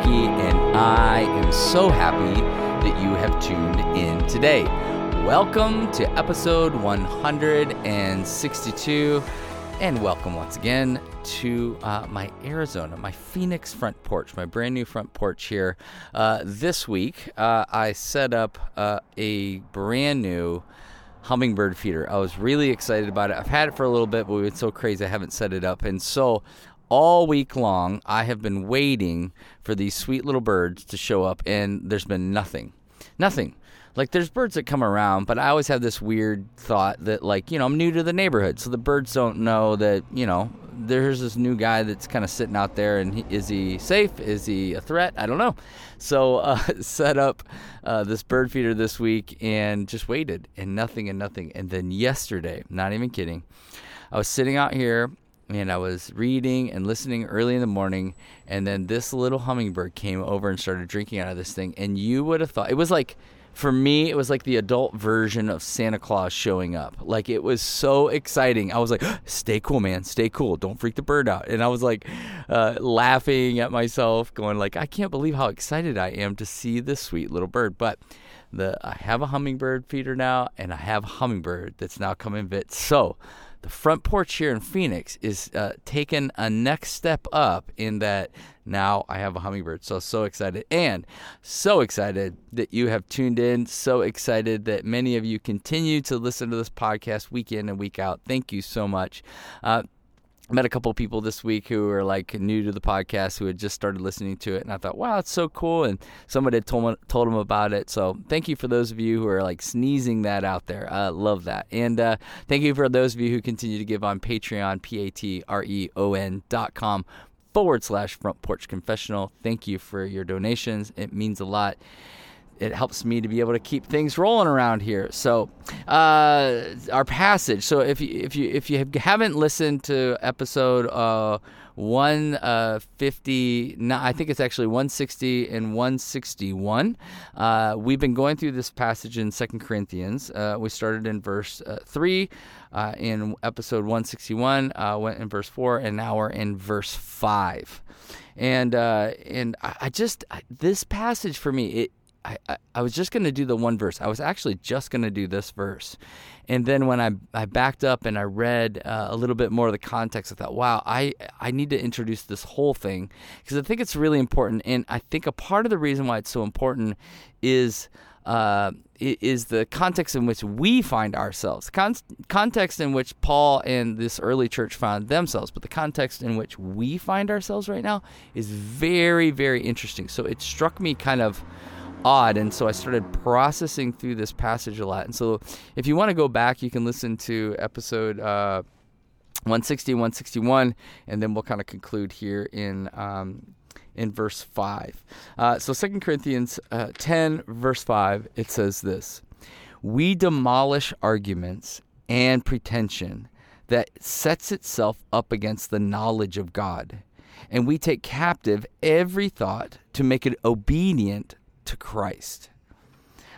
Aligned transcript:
Ricky, 0.00 0.26
and 0.26 0.76
I 0.78 1.20
am 1.20 1.52
so 1.52 1.90
happy 1.90 2.40
that 2.40 3.02
you 3.02 3.10
have 3.16 3.38
tuned 3.42 3.80
in 3.98 4.26
today. 4.26 4.64
Welcome 5.26 5.92
to 5.92 6.10
episode 6.12 6.74
162, 6.74 9.22
and 9.78 10.02
welcome 10.02 10.36
once 10.36 10.56
again 10.56 11.02
to 11.22 11.76
uh, 11.82 12.06
my 12.08 12.30
Arizona, 12.44 12.96
my 12.96 13.12
Phoenix 13.12 13.74
front 13.74 14.02
porch, 14.02 14.34
my 14.36 14.46
brand 14.46 14.74
new 14.74 14.86
front 14.86 15.12
porch 15.12 15.44
here. 15.44 15.76
Uh, 16.14 16.40
this 16.44 16.88
week, 16.88 17.28
uh, 17.36 17.66
I 17.68 17.92
set 17.92 18.32
up 18.32 18.72
uh, 18.78 19.00
a 19.18 19.58
brand 19.58 20.22
new 20.22 20.62
hummingbird 21.22 21.76
feeder. 21.76 22.10
I 22.10 22.16
was 22.16 22.38
really 22.38 22.70
excited 22.70 23.08
about 23.08 23.30
it. 23.30 23.36
I've 23.36 23.46
had 23.46 23.68
it 23.68 23.76
for 23.76 23.84
a 23.84 23.90
little 23.90 24.06
bit, 24.06 24.26
but 24.26 24.32
we've 24.32 24.44
been 24.44 24.54
so 24.54 24.70
crazy 24.70 25.04
I 25.04 25.08
haven't 25.08 25.34
set 25.34 25.52
it 25.52 25.64
up. 25.64 25.82
And 25.82 26.00
so 26.00 26.42
all 26.90 27.26
week 27.26 27.56
long, 27.56 28.02
I 28.04 28.24
have 28.24 28.42
been 28.42 28.68
waiting 28.68 29.32
for 29.62 29.74
these 29.74 29.94
sweet 29.94 30.24
little 30.24 30.40
birds 30.40 30.84
to 30.86 30.96
show 30.96 31.24
up, 31.24 31.42
and 31.46 31.88
there's 31.88 32.04
been 32.04 32.32
nothing. 32.32 32.74
Nothing. 33.18 33.54
Like, 33.96 34.10
there's 34.10 34.28
birds 34.28 34.54
that 34.54 34.66
come 34.66 34.84
around, 34.84 35.26
but 35.26 35.38
I 35.38 35.48
always 35.48 35.68
have 35.68 35.80
this 35.80 36.02
weird 36.02 36.44
thought 36.56 37.04
that, 37.04 37.22
like, 37.22 37.50
you 37.50 37.58
know, 37.58 37.66
I'm 37.66 37.76
new 37.76 37.90
to 37.92 38.02
the 38.02 38.12
neighborhood, 38.12 38.58
so 38.60 38.70
the 38.70 38.78
birds 38.78 39.12
don't 39.12 39.38
know 39.38 39.76
that, 39.76 40.04
you 40.12 40.26
know, 40.26 40.50
there's 40.72 41.20
this 41.20 41.36
new 41.36 41.56
guy 41.56 41.82
that's 41.82 42.06
kind 42.06 42.24
of 42.24 42.30
sitting 42.30 42.56
out 42.56 42.76
there, 42.76 42.98
and 42.98 43.14
he, 43.14 43.24
is 43.30 43.48
he 43.48 43.78
safe? 43.78 44.18
Is 44.18 44.46
he 44.46 44.74
a 44.74 44.80
threat? 44.80 45.14
I 45.16 45.26
don't 45.26 45.38
know. 45.38 45.54
So, 45.98 46.36
uh, 46.38 46.58
set 46.80 47.18
up 47.18 47.42
uh, 47.84 48.04
this 48.04 48.22
bird 48.22 48.50
feeder 48.50 48.74
this 48.74 48.98
week 48.98 49.36
and 49.40 49.86
just 49.86 50.08
waited, 50.08 50.48
and 50.56 50.74
nothing 50.74 51.08
and 51.08 51.18
nothing. 51.18 51.52
And 51.54 51.70
then 51.70 51.90
yesterday, 51.90 52.64
not 52.68 52.92
even 52.92 53.10
kidding, 53.10 53.44
I 54.10 54.18
was 54.18 54.28
sitting 54.28 54.56
out 54.56 54.74
here 54.74 55.10
and 55.50 55.70
I 55.70 55.76
was 55.76 56.12
reading 56.14 56.72
and 56.72 56.86
listening 56.86 57.26
early 57.26 57.54
in 57.54 57.60
the 57.60 57.66
morning, 57.66 58.14
and 58.46 58.66
then 58.66 58.86
this 58.86 59.12
little 59.12 59.40
hummingbird 59.40 59.94
came 59.94 60.22
over 60.22 60.48
and 60.48 60.58
started 60.58 60.88
drinking 60.88 61.18
out 61.18 61.28
of 61.28 61.36
this 61.36 61.52
thing. 61.52 61.74
And 61.76 61.98
you 61.98 62.24
would 62.24 62.40
have 62.40 62.50
thought 62.50 62.70
it 62.70 62.76
was 62.76 62.90
like, 62.90 63.16
for 63.52 63.72
me, 63.72 64.08
it 64.08 64.16
was 64.16 64.30
like 64.30 64.44
the 64.44 64.56
adult 64.56 64.94
version 64.94 65.50
of 65.50 65.62
Santa 65.62 65.98
Claus 65.98 66.32
showing 66.32 66.76
up. 66.76 66.96
Like 67.00 67.28
it 67.28 67.42
was 67.42 67.60
so 67.60 68.08
exciting. 68.08 68.72
I 68.72 68.78
was 68.78 68.90
like, 68.90 69.02
"Stay 69.24 69.60
cool, 69.60 69.80
man. 69.80 70.04
Stay 70.04 70.28
cool. 70.28 70.56
Don't 70.56 70.78
freak 70.78 70.94
the 70.94 71.02
bird 71.02 71.28
out." 71.28 71.48
And 71.48 71.62
I 71.62 71.68
was 71.68 71.82
like, 71.82 72.06
uh, 72.48 72.76
laughing 72.80 73.58
at 73.58 73.72
myself, 73.72 74.32
going 74.34 74.58
like, 74.58 74.76
"I 74.76 74.86
can't 74.86 75.10
believe 75.10 75.34
how 75.34 75.48
excited 75.48 75.98
I 75.98 76.08
am 76.08 76.36
to 76.36 76.46
see 76.46 76.80
this 76.80 77.00
sweet 77.00 77.30
little 77.30 77.48
bird." 77.48 77.76
But 77.76 77.98
the 78.52 78.78
I 78.82 78.94
have 79.00 79.20
a 79.20 79.26
hummingbird 79.26 79.86
feeder 79.86 80.14
now, 80.14 80.48
and 80.56 80.72
I 80.72 80.76
have 80.76 81.04
a 81.04 81.08
hummingbird 81.08 81.74
that's 81.78 81.98
now 82.00 82.14
coming 82.14 82.46
bit. 82.46 82.72
So 82.72 83.16
the 83.62 83.68
front 83.68 84.02
porch 84.02 84.34
here 84.36 84.50
in 84.50 84.60
Phoenix 84.60 85.18
is 85.20 85.50
uh, 85.54 85.72
taking 85.84 86.30
a 86.36 86.48
next 86.48 86.92
step 86.92 87.26
up 87.32 87.70
in 87.76 87.98
that 87.98 88.30
now 88.64 89.04
I 89.08 89.18
have 89.18 89.36
a 89.36 89.40
hummingbird. 89.40 89.84
So, 89.84 89.98
so 89.98 90.24
excited. 90.24 90.64
And 90.70 91.06
so 91.42 91.80
excited 91.80 92.36
that 92.52 92.72
you 92.72 92.88
have 92.88 93.06
tuned 93.08 93.38
in. 93.38 93.66
So 93.66 94.00
excited 94.02 94.64
that 94.66 94.84
many 94.84 95.16
of 95.16 95.24
you 95.24 95.38
continue 95.38 96.00
to 96.02 96.16
listen 96.16 96.50
to 96.50 96.56
this 96.56 96.70
podcast 96.70 97.30
week 97.30 97.52
in 97.52 97.68
and 97.68 97.78
week 97.78 97.98
out. 97.98 98.20
Thank 98.26 98.52
you 98.52 98.62
so 98.62 98.86
much. 98.86 99.22
Uh, 99.62 99.82
met 100.52 100.64
a 100.64 100.68
couple 100.68 100.92
people 100.94 101.20
this 101.20 101.44
week 101.44 101.68
who 101.68 101.86
were 101.86 102.04
like 102.04 102.34
new 102.34 102.62
to 102.62 102.72
the 102.72 102.80
podcast 102.80 103.38
who 103.38 103.46
had 103.46 103.58
just 103.58 103.74
started 103.74 104.00
listening 104.00 104.36
to 104.36 104.54
it 104.54 104.62
and 104.62 104.72
i 104.72 104.76
thought 104.76 104.96
wow 104.96 105.18
it's 105.18 105.30
so 105.30 105.48
cool 105.48 105.84
and 105.84 105.98
somebody 106.26 106.56
had 106.56 106.66
told, 106.66 106.96
told 107.08 107.26
them 107.26 107.34
about 107.34 107.72
it. 107.72 107.90
So 107.90 108.18
thank 108.28 108.48
you 108.48 108.56
for 108.56 108.68
those 108.68 108.90
of 108.90 109.00
you 109.00 109.20
who 109.20 109.28
are 109.28 109.42
like 109.42 109.62
sneezing 109.62 110.22
that 110.22 110.44
out 110.44 110.66
there. 110.66 110.88
I 110.90 111.06
uh, 111.06 111.12
love 111.12 111.44
that. 111.44 111.66
And 111.70 112.00
uh, 112.00 112.16
thank 112.48 112.62
you 112.62 112.74
for 112.74 112.88
those 112.88 113.14
of 113.14 113.20
you 113.20 113.30
who 113.30 113.42
continue 113.42 113.78
to 113.78 113.84
give 113.84 114.04
on 114.04 114.20
patreon 114.20 114.82
p-a-t-r-e-o-n 114.82 116.42
dot 116.48 116.74
com 116.74 117.04
forward 117.52 117.82
slash 117.82 118.14
front 118.14 118.40
porch 118.42 118.68
confessional. 118.68 119.32
Thank 119.42 119.66
you 119.66 119.78
for 119.78 120.04
your 120.04 120.24
donations. 120.24 120.92
It 120.96 121.12
means 121.12 121.40
a 121.40 121.44
lot 121.44 121.76
it 122.60 122.74
helps 122.74 123.04
me 123.04 123.20
to 123.20 123.28
be 123.28 123.40
able 123.40 123.52
to 123.52 123.58
keep 123.58 123.86
things 123.86 124.16
rolling 124.18 124.46
around 124.46 124.82
here. 124.82 125.08
So, 125.10 125.50
uh, 125.88 126.62
our 126.92 127.04
passage. 127.04 127.64
So, 127.64 127.80
if 127.80 128.00
you 128.00 128.20
if 128.20 128.36
you 128.36 128.48
if 128.50 128.70
you 128.70 128.86
haven't 128.96 129.34
listened 129.34 129.82
to 129.84 130.16
episode 130.20 130.86
uh, 130.88 131.38
150, 131.76 133.78
uh, 133.80 133.98
I 133.98 134.12
think 134.12 134.28
it's 134.28 134.40
actually 134.40 134.66
160 134.66 135.48
and 135.48 135.74
161. 135.74 136.98
Uh, 137.34 137.76
we've 137.78 137.98
been 137.98 138.12
going 138.12 138.36
through 138.36 138.52
this 138.52 138.70
passage 138.70 139.16
in 139.16 139.32
Second 139.32 139.60
Corinthians. 139.60 140.30
Uh, 140.30 140.56
we 140.58 140.68
started 140.68 141.06
in 141.06 141.22
verse 141.22 141.62
uh, 141.62 141.78
three. 141.86 142.28
In 142.98 143.34
episode 143.42 143.84
161, 143.84 144.72
uh, 144.76 144.96
went 144.98 145.18
in 145.18 145.28
verse 145.28 145.48
four, 145.48 145.78
and 145.78 145.96
now 145.96 146.16
we're 146.16 146.30
in 146.30 146.56
verse 146.56 146.94
five. 146.94 147.82
And 148.36 148.74
and 148.74 149.56
I, 149.62 149.76
I 149.80 149.88
just 149.88 150.24
this 150.50 150.84
passage 150.84 151.38
for 151.38 151.52
me 151.52 151.68
it 151.68 151.92
I, 152.24 152.36
I, 152.48 152.56
I, 152.74 152.82
was 152.82 152.92
just 152.92 153.12
going 153.12 153.24
to 153.24 153.32
do 153.32 153.44
the 153.44 153.56
one 153.56 153.78
verse. 153.78 154.00
I 154.00 154.06
was 154.06 154.20
actually 154.20 154.56
just 154.56 154.90
going 154.90 155.02
to 155.02 155.10
do 155.10 155.26
this 155.26 155.50
verse. 155.50 155.96
And 156.48 156.66
then 156.66 156.86
when 156.86 157.00
I, 157.00 157.10
I 157.32 157.44
backed 157.44 157.84
up 157.84 158.04
and 158.04 158.18
I 158.18 158.22
read 158.22 158.82
uh, 158.84 159.08
a 159.10 159.16
little 159.16 159.36
bit 159.36 159.52
more 159.52 159.66
of 159.66 159.72
the 159.72 159.78
context, 159.78 160.32
I 160.32 160.34
thought, 160.34 160.54
wow, 160.54 160.82
I, 160.84 161.14
I 161.40 161.50
need 161.50 161.70
to 161.70 161.80
introduce 161.80 162.22
this 162.22 162.44
whole 162.44 162.74
thing 162.74 163.10
because 163.42 163.56
I 163.56 163.62
think 163.62 163.80
it's 163.80 163.96
really 163.96 164.18
important. 164.18 164.62
And 164.64 164.84
I 164.88 164.98
think 165.10 165.26
a 165.26 165.32
part 165.32 165.66
of 165.66 165.70
the 165.70 165.78
reason 165.78 166.06
why 166.06 166.18
it's 166.18 166.30
so 166.30 166.42
important 166.42 166.96
is. 167.42 167.88
Uh, 168.26 168.70
is 169.00 169.46
the 169.46 169.64
context 169.64 170.14
in 170.14 170.26
which 170.26 170.44
we 170.44 170.82
find 170.82 171.16
ourselves, 171.16 171.70
Con- 171.70 171.94
context 172.28 172.78
in 172.78 172.92
which 172.92 173.18
Paul 173.22 173.62
and 173.64 173.96
this 173.96 174.20
early 174.20 174.46
church 174.46 174.76
found 174.76 175.08
themselves, 175.08 175.50
but 175.50 175.62
the 175.62 175.68
context 175.68 176.22
in 176.22 176.36
which 176.36 176.58
we 176.58 176.98
find 176.98 177.30
ourselves 177.30 177.66
right 177.66 177.82
now 177.82 178.02
is 178.34 178.50
very, 178.50 179.30
very 179.30 179.62
interesting. 179.62 180.06
So 180.06 180.26
it 180.26 180.42
struck 180.42 180.80
me 180.80 180.94
kind 180.94 181.22
of 181.22 181.42
odd. 182.04 182.36
And 182.36 182.52
so 182.52 182.68
I 182.68 182.72
started 182.72 183.12
processing 183.12 183.92
through 183.92 184.16
this 184.16 184.32
passage 184.32 184.80
a 184.80 184.86
lot. 184.86 185.04
And 185.04 185.14
so 185.14 185.40
if 185.76 185.86
you 185.86 185.96
want 185.96 186.10
to 186.10 186.14
go 186.14 186.28
back, 186.28 186.62
you 186.62 186.70
can 186.70 186.84
listen 186.84 187.16
to 187.18 187.56
episode 187.58 188.20
uh, 188.20 188.62
160, 189.44 189.94
161, 189.94 190.74
and 191.06 191.22
then 191.22 191.34
we'll 191.34 191.42
kind 191.42 191.60
of 191.60 191.66
conclude 191.66 192.12
here 192.12 192.48
in. 192.52 192.88
Um, 192.92 193.54
in 193.96 194.12
verse 194.12 194.42
5. 194.42 195.04
Uh, 195.36 195.58
so 195.58 195.74
2 195.74 196.00
Corinthians 196.00 196.60
uh, 196.70 196.88
10, 196.96 197.42
verse 197.46 197.82
5, 197.82 198.28
it 198.36 198.50
says 198.50 198.80
this 198.80 199.20
We 199.82 200.14
demolish 200.14 200.94
arguments 201.02 201.82
and 202.08 202.44
pretension 202.44 203.28
that 203.66 203.90
sets 204.00 204.52
itself 204.52 204.98
up 205.12 205.32
against 205.32 205.70
the 205.70 205.78
knowledge 205.78 206.38
of 206.38 206.52
God. 206.52 207.02
And 207.50 207.66
we 207.66 207.78
take 207.78 208.02
captive 208.02 208.66
every 208.82 209.28
thought 209.28 209.78
to 209.94 210.04
make 210.04 210.26
it 210.26 210.38
obedient 210.44 211.36
to 211.64 211.76
Christ. 211.76 212.50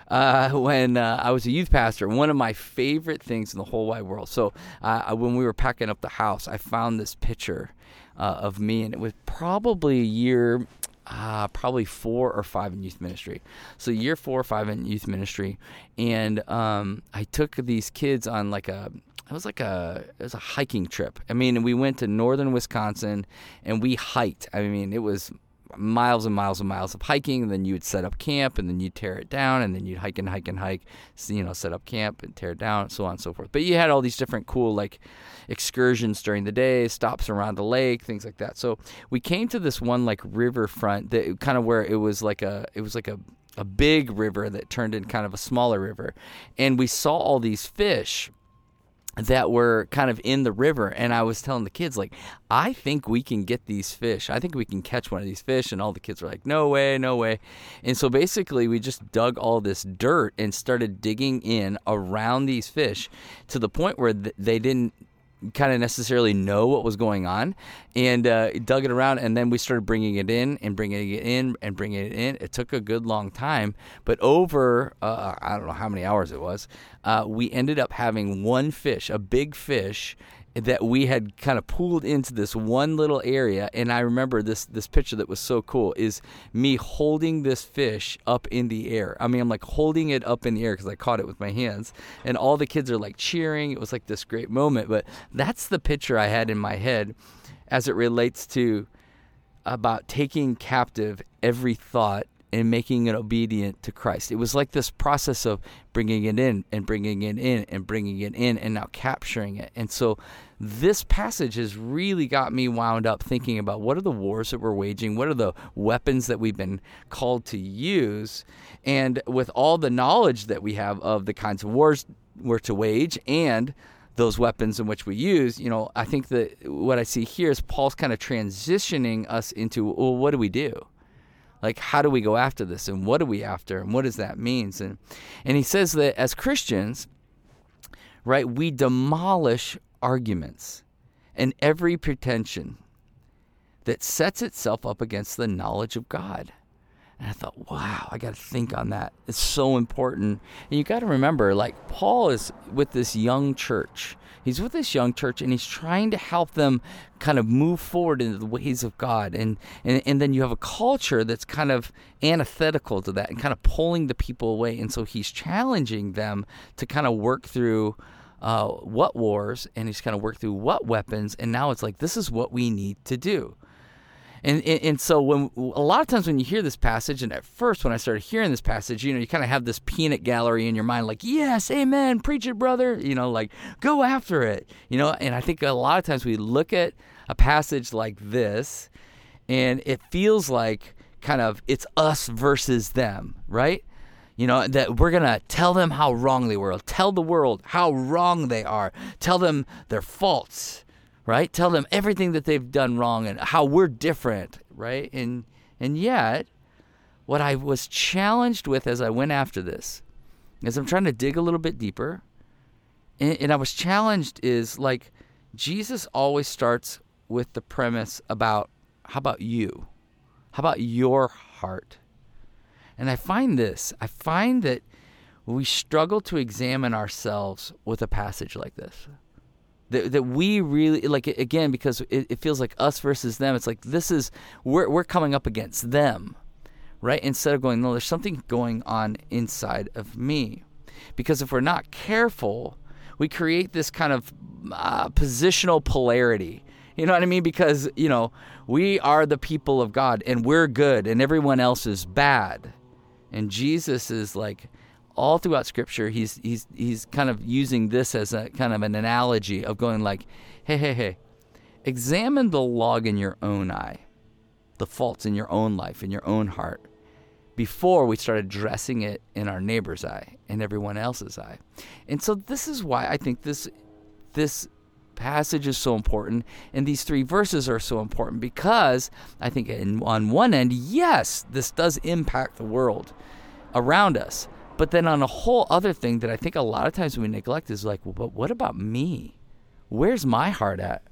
Uh, 0.09 0.51
when 0.53 0.97
uh, 0.97 1.19
I 1.23 1.31
was 1.31 1.47
a 1.47 1.51
youth 1.51 1.71
pastor, 1.71 2.09
one 2.09 2.31
of 2.31 2.37
my 2.37 2.53
favorite 2.53 3.23
things 3.23 3.53
in 3.53 3.59
the 3.59 3.65
whole 3.65 3.87
wide 3.87 4.03
world. 4.03 4.29
So, 4.29 4.53
uh, 4.83 5.15
when 5.15 5.37
we 5.37 5.45
were 5.45 5.55
packing 5.55 5.89
up 5.89 6.01
the 6.01 6.09
house, 6.09 6.47
I 6.47 6.59
found 6.59 7.01
this 7.01 7.15
picture 7.15 7.71
uh, 8.19 8.39
of 8.41 8.61
me, 8.61 8.83
and 8.83 8.95
it 8.95 9.01
was 9.01 9.15
probably 9.27 10.01
a 10.01 10.05
year, 10.05 10.67
uh, 11.07 11.49
probably 11.49 11.85
four 11.85 12.33
or 12.33 12.43
five 12.43 12.73
in 12.73 12.83
youth 12.83 13.01
ministry. 13.01 13.41
So, 13.79 13.91
year 13.91 14.17
four 14.17 14.39
or 14.39 14.45
five 14.45 14.69
in 14.69 14.85
youth 14.85 15.07
ministry, 15.07 15.59
and 15.97 16.47
um, 16.49 17.03
I 17.15 17.25
took 17.25 17.57
these 17.57 17.91
kids 17.91 18.27
on 18.27 18.51
like 18.51 18.69
a 18.69 18.93
it 19.31 19.35
was 19.35 19.47
like 19.47 19.61
a 19.61 20.05
it 20.19 20.23
was 20.23 20.35
a 20.35 20.39
hiking 20.39 20.87
trip. 20.87 21.19
I 21.31 21.33
mean, 21.33 21.63
we 21.63 21.73
went 21.73 21.99
to 21.99 22.07
northern 22.07 22.53
Wisconsin 22.53 23.25
and 23.65 23.81
we 23.81 23.95
hiked. 23.95 24.47
I 24.53 24.63
mean, 24.63 24.93
it 24.93 24.99
was 24.99 25.31
miles 25.77 26.27
and 26.27 26.35
miles 26.35 26.61
and 26.61 26.69
miles 26.69 26.95
of 26.95 27.03
hiking. 27.03 27.43
And 27.43 27.51
then 27.51 27.65
you 27.65 27.75
would 27.75 27.85
set 27.85 28.05
up 28.05 28.19
camp, 28.19 28.59
and 28.59 28.69
then 28.69 28.81
you'd 28.81 28.95
tear 28.95 29.17
it 29.17 29.29
down, 29.29 29.63
and 29.63 29.75
then 29.75 29.87
you'd 29.87 29.99
hike 29.99 30.19
and 30.19 30.29
hike 30.29 30.49
and 30.49 30.59
hike. 30.59 30.83
You 31.27 31.43
know, 31.43 31.53
set 31.53 31.73
up 31.73 31.85
camp 31.85 32.23
and 32.23 32.35
tear 32.35 32.53
it 32.53 32.59
down, 32.59 32.91
so 32.91 33.05
on 33.05 33.13
and 33.13 33.21
so 33.21 33.33
forth. 33.33 33.51
But 33.53 33.63
you 33.63 33.75
had 33.75 33.91
all 33.91 34.01
these 34.01 34.17
different 34.17 34.47
cool 34.47 34.75
like 34.75 34.99
excursions 35.49 36.23
during 36.23 36.45
the 36.45 36.53
day, 36.53 36.89
stops 36.89 37.29
around 37.29 37.57
the 37.57 37.65
lake, 37.65 38.03
things 38.03 38.25
like 38.25 38.39
that. 38.39 38.57
So 38.57 38.79
we 39.11 39.21
came 39.21 39.49
to 39.49 39.59
this 39.59 39.81
one 39.81 40.05
like 40.05 40.21
riverfront 40.25 41.11
that 41.11 41.41
kind 41.41 41.59
of 41.59 41.65
where 41.65 41.85
it 41.85 41.97
was 41.97 42.23
like 42.23 42.43
a 42.43 42.67
it 42.75 42.81
was 42.81 42.95
like 42.95 43.09
a 43.09 43.19
a 43.59 43.65
big 43.65 44.11
river 44.11 44.49
that 44.49 44.71
turned 44.71 44.95
into 44.95 45.09
kind 45.09 45.27
of 45.27 45.35
a 45.35 45.39
smaller 45.39 45.79
river, 45.79 46.15
and 46.59 46.79
we 46.79 46.87
saw 46.87 47.17
all 47.17 47.39
these 47.39 47.67
fish 47.67 48.31
that 49.17 49.51
were 49.51 49.89
kind 49.91 50.11
of 50.11 50.21
in 50.25 50.43
the 50.43 50.53
river 50.53 50.89
and 50.89 51.13
I 51.13 51.23
was 51.23 51.43
telling 51.43 51.65
the 51.65 51.71
kids 51.71 51.99
like 51.99 52.15
I 52.51 52.73
think 52.73 53.09
we 53.09 53.23
can 53.23 53.45
get 53.45 53.67
these 53.67 53.93
fish. 53.93 54.31
I 54.31 54.41
think 54.41 54.55
we 54.55 54.65
can 54.65 54.81
catch 54.83 55.11
one 55.11 55.21
of 55.21 55.27
these 55.27 55.43
fish 55.43 55.71
and 55.71 55.83
all 55.83 55.93
the 55.93 56.01
kids 56.01 56.23
were 56.23 56.29
like 56.29 56.47
no 56.47 56.69
way, 56.69 56.97
no 56.97 57.17
way. 57.17 57.39
And 57.83 57.97
so 57.97 58.09
basically 58.09 58.69
we 58.69 58.81
just 58.81 59.13
dug 59.13 59.37
all 59.37 59.61
this 59.61 59.83
dirt 59.83 60.33
and 60.39 60.55
started 60.55 61.01
digging 61.01 61.43
in 61.43 61.79
around 61.87 62.47
these 62.47 62.69
fish 62.69 63.11
to 63.49 63.59
the 63.59 63.69
point 63.69 63.99
where 63.99 64.13
they 64.13 64.59
didn't 64.59 64.95
kind 65.55 65.73
of 65.73 65.81
necessarily 65.81 66.33
know 66.35 66.67
what 66.67 66.85
was 66.85 66.97
going 66.97 67.27
on 67.27 67.55
and 67.95 68.27
uh, 68.27 68.53
dug 68.53 68.85
it 68.85 68.91
around 68.91 69.19
and 69.19 69.37
then 69.37 69.51
we 69.51 69.59
started 69.59 69.83
bringing 69.83 70.17
it 70.17 70.31
in 70.31 70.59
and 70.63 70.77
bringing 70.77 71.11
it 71.11 71.23
in 71.23 71.57
and 71.61 71.77
bringing 71.77 72.05
it 72.07 72.13
in. 72.13 72.37
It 72.41 72.53
took 72.53 72.73
a 72.73 72.81
good 72.81 73.07
long 73.07 73.31
time 73.31 73.75
but 74.05 74.19
over 74.21 74.93
uh, 75.03 75.35
i 75.41 75.57
don't 75.57 75.67
know 75.67 75.73
how 75.73 75.89
many 75.89 76.05
hours 76.05 76.33
it 76.33 76.41
was 76.41 76.69
uh, 77.05 77.25
we 77.27 77.51
ended 77.51 77.79
up 77.79 77.93
having 77.93 78.43
one 78.43 78.71
fish 78.71 79.11
a 79.11 79.19
big 79.19 79.55
fish 79.55 80.17
that 80.55 80.85
we 80.85 81.07
had 81.07 81.37
kind 81.37 81.59
of 81.59 81.67
pooled 81.67 82.05
into 82.05 82.35
this 82.35 82.55
one 82.55 82.97
little 82.97 83.23
area 83.25 83.71
and 83.73 83.91
i 83.91 84.01
remember 84.01 84.43
this 84.43 84.67
this 84.67 84.87
picture 84.87 85.17
that 85.17 85.29
was 85.29 85.41
so 85.41 85.63
cool 85.63 85.95
is 85.97 86.21
me 86.53 86.77
holding 86.77 87.43
this 87.43 87.63
fish 87.63 88.19
up 88.27 88.47
in 88.49 88.69
the 88.69 88.91
air. 88.91 89.17
I 89.21 89.29
mean 89.29 89.41
i'm 89.41 89.49
like 89.49 89.65
holding 89.65 90.11
it 90.11 90.27
up 90.27 90.45
in 90.45 90.55
the 90.55 90.65
air 90.65 90.75
because 90.75 90.87
i 90.87 90.95
caught 90.95 91.21
it 91.21 91.27
with 91.27 91.41
my 91.41 91.51
hands 91.51 91.93
and 92.25 92.37
all 92.37 92.57
the 92.57 92.67
kids 92.67 92.91
are 92.91 92.99
like 92.99 93.17
cheering. 93.17 93.73
It 93.73 93.81
was 93.81 93.93
like 93.93 94.07
this 94.07 94.25
great 94.25 94.51
moment 94.51 94.89
but 94.89 95.07
that's 95.33 95.69
the 95.69 95.79
picture 95.79 96.19
i 96.19 96.27
had 96.27 96.51
in 96.51 96.59
my 96.59 96.77
head 96.77 97.15
as 97.69 97.89
it 97.89 97.95
relates 97.95 98.47
to 98.49 98.87
about 99.65 100.09
taking 100.09 100.57
captive 100.57 101.23
every 101.43 101.75
thought 101.75 102.27
and 102.53 102.71
making 102.71 103.07
it 103.07 103.15
obedient 103.15 103.83
to 103.83 103.91
Christ. 103.91 104.31
It 104.31 104.37
was 104.37 104.55
like 104.55 104.73
this 104.73 104.91
process 104.91 105.47
of 105.47 105.61
bringing 105.93 106.25
it 106.25 106.39
in 106.39 106.65
and 106.71 106.85
bringing 106.85 107.23
it 107.23 107.39
in 107.39 107.65
and 107.69 107.87
bringing 107.87 108.21
it 108.21 108.35
in 108.35 108.59
and 108.59 108.75
now 108.75 108.89
capturing 108.93 109.57
it. 109.57 109.71
And 109.75 109.91
so 109.91 110.19
this 110.61 111.03
passage 111.03 111.55
has 111.55 111.77
really 111.77 112.27
got 112.27 112.53
me 112.53 112.69
wound 112.69 113.07
up 113.07 113.23
thinking 113.23 113.59
about 113.59 113.81
what 113.81 113.97
are 113.97 114.03
the 114.03 114.11
wars 114.11 114.51
that 114.51 114.61
we're 114.61 114.75
waging? 114.75 115.17
What 115.17 115.29
are 115.29 115.35
the 115.35 115.55
weapons 115.75 116.27
that 116.27 116.39
we've 116.39 116.57
been 116.57 116.81
called 117.09 117.47
to 117.47 117.59
use? 117.59 118.45
And 118.85 119.23
with 119.27 119.51
all 119.55 119.79
the 119.79 119.91
knowledge 119.91 120.47
that 120.47 120.63
we 120.63 120.75
have 120.75 121.01
of 121.01 121.27
the 121.27 121.35
kinds 121.35 121.65
of 121.65 121.71
wars 121.71 122.07
we're 122.41 122.59
to 122.61 122.75
wage 122.75 123.19
and 123.27 123.75
those 124.17 124.39
weapons 124.39 124.79
in 124.79 124.87
which 124.87 125.07
we 125.07 125.17
use, 125.17 125.59
you 125.59 125.71
know, 125.71 125.91
I 125.97 126.05
think 126.05 126.29
that 126.29 126.69
what 126.69 126.99
I 126.99 127.03
see 127.03 127.25
here 127.25 127.51
is 127.51 127.61
Paul's 127.61 127.95
kind 127.95 128.13
of 128.13 128.19
transitioning 128.19 129.27
us 129.29 129.53
into, 129.53 129.85
well, 129.85 130.17
what 130.17 130.33
do 130.33 130.39
we 130.39 130.51
do? 130.51 130.87
Like 131.63 131.79
how 131.79 132.03
do 132.03 132.11
we 132.11 132.21
go 132.21 132.37
after 132.37 132.65
this? 132.65 132.89
And 132.89 133.07
what 133.07 133.23
are 133.23 133.27
we 133.27 133.43
after? 133.43 133.81
And 133.81 133.95
what 133.95 134.03
does 134.03 134.17
that 134.17 134.39
mean 134.39 134.73
and 134.81 134.99
and 135.45 135.57
he 135.57 135.63
says 135.63 135.93
that 135.93 136.19
as 136.19 136.35
christians 136.35 137.09
right 138.25 138.49
we 138.49 138.71
demolish 138.71 139.77
arguments 140.01 140.85
and 141.35 141.55
every 141.61 141.97
pretension 141.97 142.77
that 143.85 144.03
sets 144.03 144.43
itself 144.43 144.87
up 144.87 145.01
against 145.01 145.37
the 145.37 145.49
knowledge 145.49 145.97
of 145.97 146.09
god 146.09 146.53
and 147.23 147.31
I 147.31 147.35
thought, 147.35 147.71
wow, 147.71 148.09
I 148.11 148.19
got 148.19 148.35
to 148.35 148.41
think 148.41 148.77
on 148.77 148.91
that. 148.91 149.13
It's 149.29 149.39
so 149.39 149.77
important. 149.77 150.41
And 150.69 150.79
you 150.79 150.83
got 150.83 150.99
to 151.01 151.07
remember, 151.07 151.55
like, 151.55 151.87
Paul 151.87 152.31
is 152.31 152.53
with 152.73 152.91
this 152.91 153.15
young 153.15 153.55
church. 153.55 154.17
He's 154.45 154.61
with 154.61 154.73
this 154.73 154.93
young 154.93 155.15
church 155.15 155.41
and 155.41 155.53
he's 155.53 155.65
trying 155.65 156.11
to 156.11 156.17
help 156.17 156.55
them 156.55 156.81
kind 157.21 157.39
of 157.39 157.47
move 157.47 157.79
forward 157.79 158.21
into 158.21 158.39
the 158.39 158.47
ways 158.47 158.83
of 158.83 158.99
God. 158.99 159.37
And, 159.37 159.57
and, 159.85 160.03
and 160.05 160.21
then 160.21 160.35
you 160.35 160.43
have 160.43 160.51
a 160.51 160.57
culture 160.57 161.23
that's 161.23 161.45
kind 161.45 161.71
of 161.71 161.93
antithetical 162.25 163.01
to 163.03 163.13
that 163.13 163.31
and 163.31 163.39
kind 163.39 163.53
of 163.53 163.63
pulling 163.63 164.09
the 164.09 164.17
people 164.17 164.55
away. 164.55 164.77
And 164.81 164.93
so 164.93 165.05
he's 165.05 165.31
challenging 165.31 166.15
them 166.15 166.45
to 166.75 166.87
kind 166.87 167.07
of 167.07 167.15
work 167.15 167.47
through 167.47 167.95
uh, 168.41 168.67
what 168.67 169.15
wars 169.15 169.69
and 169.77 169.87
he's 169.87 170.01
kind 170.01 170.17
of 170.17 170.23
work 170.23 170.39
through 170.39 170.55
what 170.55 170.87
weapons. 170.87 171.37
And 171.39 171.53
now 171.53 171.71
it's 171.71 171.85
like, 171.85 171.99
this 171.99 172.17
is 172.17 172.33
what 172.33 172.53
we 172.53 172.69
need 172.69 172.97
to 173.05 173.17
do. 173.17 173.55
And, 174.45 174.63
and, 174.63 174.83
and 174.83 175.01
so 175.01 175.23
when 175.23 175.51
a 175.57 175.81
lot 175.81 176.01
of 176.01 176.09
times 176.09 176.27
when 176.27 176.39
you 176.39 176.45
hear 176.45 176.63
this 176.63 176.77
passage, 176.77 177.23
and 177.23 177.33
at 177.33 177.45
first 177.45 177.85
when 177.85 177.93
I 177.93 177.97
started 177.97 178.21
hearing 178.21 178.51
this 178.51 178.61
passage, 178.61 179.05
you 179.05 179.13
know, 179.13 179.21
you 179.21 179.27
kind 179.27 179.45
of 179.45 179.51
have 179.51 179.65
this 179.65 179.79
peanut 179.79 180.25
gallery 180.25 180.67
in 180.67 180.75
your 180.75 180.85
mind, 180.85 181.07
like, 181.07 181.23
yes, 181.23 181.71
amen, 181.71 182.21
preach 182.21 182.47
it, 182.47 182.59
brother. 182.59 182.99
You 182.99 183.15
know, 183.15 183.31
like 183.31 183.53
go 183.81 184.03
after 184.03 184.43
it. 184.43 184.69
You 184.89 184.99
know, 184.99 185.11
and 185.13 185.35
I 185.35 185.41
think 185.41 185.63
a 185.63 185.71
lot 185.71 185.99
of 185.99 186.05
times 186.05 186.25
we 186.25 186.37
look 186.37 186.73
at 186.73 186.95
a 187.29 187.35
passage 187.35 187.93
like 187.93 188.17
this, 188.21 188.91
and 189.49 189.81
it 189.87 190.01
feels 190.11 190.51
like 190.51 190.95
kind 191.21 191.41
of 191.41 191.63
it's 191.69 191.87
us 191.97 192.27
versus 192.27 192.91
them, 192.91 193.37
right? 193.47 193.85
You 194.35 194.49
know, 194.49 194.67
that 194.67 194.97
we're 194.97 195.11
going 195.13 195.23
to 195.23 195.41
tell 195.47 195.73
them 195.73 195.91
how 195.91 196.15
wrong 196.15 196.49
they 196.49 196.57
were, 196.57 196.77
tell 196.81 197.13
the 197.13 197.23
world 197.23 197.63
how 197.65 197.93
wrong 197.93 198.49
they 198.49 198.65
are, 198.65 198.93
tell 199.21 199.39
them 199.39 199.67
their 199.89 200.03
faults 200.03 200.85
right? 201.27 201.53
Tell 201.53 201.71
them 201.71 201.87
everything 201.91 202.33
that 202.33 202.45
they've 202.45 202.71
done 202.71 202.99
wrong 202.99 203.27
and 203.27 203.39
how 203.41 203.65
we're 203.65 203.89
different, 203.89 204.59
right? 204.71 205.11
And 205.13 205.45
and 205.81 205.99
yet, 205.99 206.47
what 207.27 207.41
I 207.41 207.55
was 207.55 207.89
challenged 207.89 208.67
with 208.67 208.87
as 208.87 209.01
I 209.01 209.11
went 209.11 209.33
after 209.33 209.63
this, 209.63 210.03
as 210.65 210.77
I'm 210.77 210.87
trying 210.87 211.05
to 211.05 211.13
dig 211.13 211.37
a 211.37 211.43
little 211.43 211.59
bit 211.59 211.79
deeper, 211.79 212.23
and, 213.19 213.37
and 213.41 213.53
I 213.53 213.57
was 213.57 213.73
challenged 213.73 214.41
is 214.45 214.79
like 214.79 215.13
Jesus 215.55 216.07
always 216.15 216.49
starts 216.49 217.01
with 217.29 217.53
the 217.53 217.63
premise 217.63 218.21
about 218.29 218.71
how 219.07 219.19
about 219.19 219.41
you? 219.41 219.87
How 220.53 220.61
about 220.61 220.81
your 220.81 221.29
heart? 221.29 221.99
And 222.99 223.11
I 223.11 223.17
find 223.17 223.59
this, 223.59 223.93
I 224.01 224.07
find 224.07 224.63
that 224.63 224.83
we 225.47 225.65
struggle 225.65 226.21
to 226.21 226.37
examine 226.37 226.95
ourselves 226.95 227.73
with 227.85 228.01
a 228.03 228.07
passage 228.07 228.55
like 228.55 228.77
this 228.77 229.09
that, 229.93 230.13
that 230.13 230.23
we 230.25 230.61
really 230.61 231.03
like 231.03 231.27
again 231.27 231.71
because 231.71 232.01
it, 232.11 232.27
it 232.29 232.41
feels 232.41 232.61
like 232.61 232.75
us 232.79 233.01
versus 233.01 233.39
them 233.39 233.55
it's 233.55 233.67
like 233.67 233.81
this 233.83 234.11
is 234.11 234.31
we're, 234.65 234.89
we're 234.89 235.05
coming 235.05 235.35
up 235.35 235.47
against 235.47 235.91
them 235.91 236.37
right? 237.03 237.23
Instead 237.23 237.55
of 237.55 237.61
going 237.61 237.83
no 237.83 237.93
there's 237.93 238.05
something 238.05 238.43
going 238.49 238.83
on 238.87 239.17
inside 239.31 239.91
of 239.95 240.17
me. 240.17 240.65
Because 241.17 241.43
if 241.43 241.53
we're 241.53 241.61
not 241.61 241.91
careful 241.91 242.79
we 243.19 243.29
create 243.29 243.73
this 243.73 243.91
kind 243.91 244.13
of 244.13 244.33
uh, 244.73 245.09
positional 245.11 245.85
polarity. 245.85 246.65
You 246.97 247.07
know 247.07 247.13
what 247.13 247.23
i 247.23 247.27
mean? 247.27 247.43
Because 247.43 247.89
you 247.97 248.09
know 248.09 248.33
we 248.67 248.99
are 249.01 249.27
the 249.27 249.39
people 249.39 249.83
of 249.83 249.93
god 249.93 250.23
and 250.25 250.45
we're 250.45 250.69
good 250.69 251.07
and 251.07 251.21
everyone 251.21 251.61
else 251.61 251.87
is 251.87 252.07
bad. 252.07 252.73
And 253.33 253.51
jesus 253.51 254.11
is 254.11 254.35
like 254.35 254.69
all 255.17 255.39
throughout 255.39 255.67
scripture 255.67 256.09
he's 256.09 256.41
he's 256.43 256.67
he's 256.75 257.05
kind 257.07 257.29
of 257.29 257.43
using 257.43 257.89
this 257.89 258.15
as 258.15 258.33
a 258.33 258.49
kind 258.51 258.73
of 258.73 258.83
an 258.83 258.95
analogy 258.95 259.65
of 259.65 259.77
going 259.77 260.03
like 260.03 260.27
hey 260.65 260.77
hey 260.77 260.95
hey 260.95 261.17
examine 261.85 262.51
the 262.51 262.61
log 262.61 263.07
in 263.07 263.17
your 263.17 263.37
own 263.43 263.71
eye 263.71 263.99
the 264.79 264.87
faults 264.87 265.27
in 265.27 265.35
your 265.35 265.51
own 265.51 265.77
life 265.77 266.03
in 266.03 266.11
your 266.11 266.27
own 266.27 266.49
heart 266.49 266.83
before 267.57 268.07
we 268.07 268.17
start 268.17 268.39
addressing 268.39 269.03
it 269.03 269.21
in 269.35 269.49
our 269.49 269.61
neighbor's 269.61 270.05
eye 270.05 270.37
and 270.49 270.63
everyone 270.63 270.97
else's 270.97 271.39
eye. 271.39 271.59
And 272.09 272.23
so 272.23 272.35
this 272.35 272.69
is 272.69 272.83
why 272.83 273.07
i 273.07 273.17
think 273.17 273.43
this 273.43 273.69
this 274.33 274.69
passage 275.15 275.67
is 275.67 275.77
so 275.77 275.95
important 275.95 276.45
and 276.73 276.87
these 276.87 277.05
three 277.05 277.23
verses 277.23 277.69
are 277.69 277.79
so 277.79 278.01
important 278.01 278.41
because 278.41 279.11
i 279.41 279.51
think 279.51 279.69
in, 279.69 280.03
on 280.03 280.31
one 280.31 280.55
end 280.55 280.73
yes 280.73 281.45
this 281.51 281.71
does 281.71 281.99
impact 281.99 282.57
the 282.57 282.65
world 282.65 283.13
around 283.75 284.17
us 284.17 284.49
but 284.77 284.91
then 284.91 285.07
on 285.07 285.23
a 285.23 285.27
whole 285.27 285.67
other 285.71 285.93
thing 285.93 286.21
that 286.21 286.31
I 286.31 286.37
think 286.37 286.57
a 286.57 286.63
lot 286.63 286.87
of 286.87 286.93
times 286.93 287.19
we 287.19 287.29
neglect 287.29 287.71
is 287.71 287.85
like, 287.85 288.05
well, 288.05 288.15
but 288.15 288.33
what 288.33 288.51
about 288.51 288.77
me? 288.77 289.37
Where's 289.89 290.25
my 290.25 290.51
heart 290.51 290.81
at? 290.81 291.03